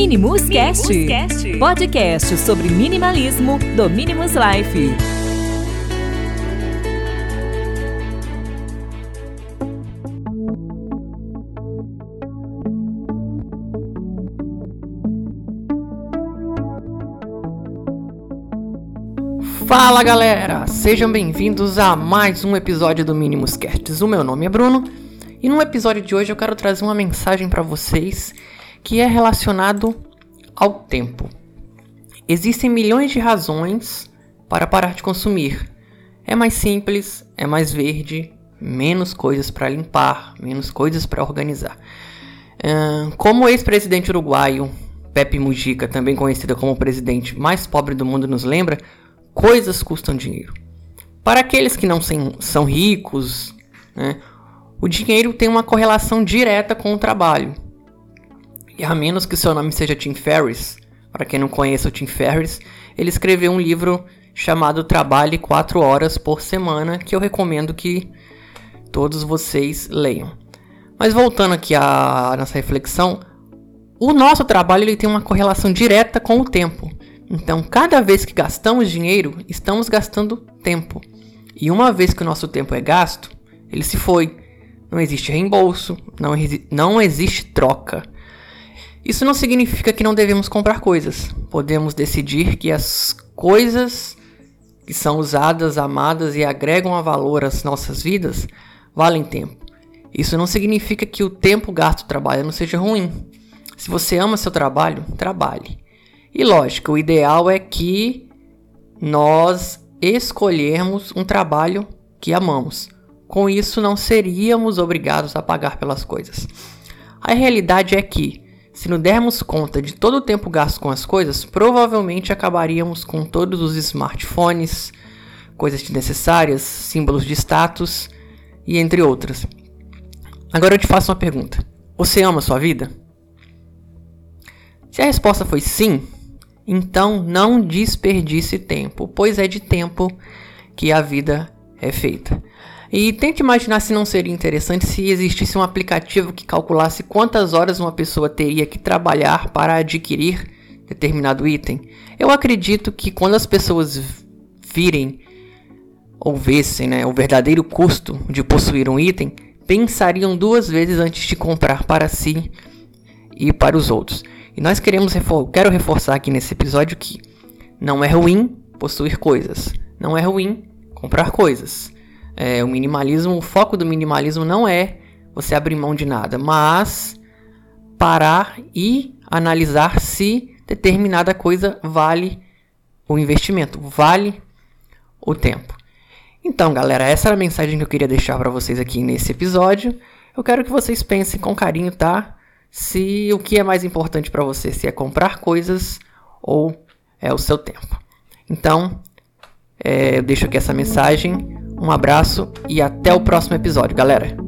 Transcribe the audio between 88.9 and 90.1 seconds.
Isso não significa que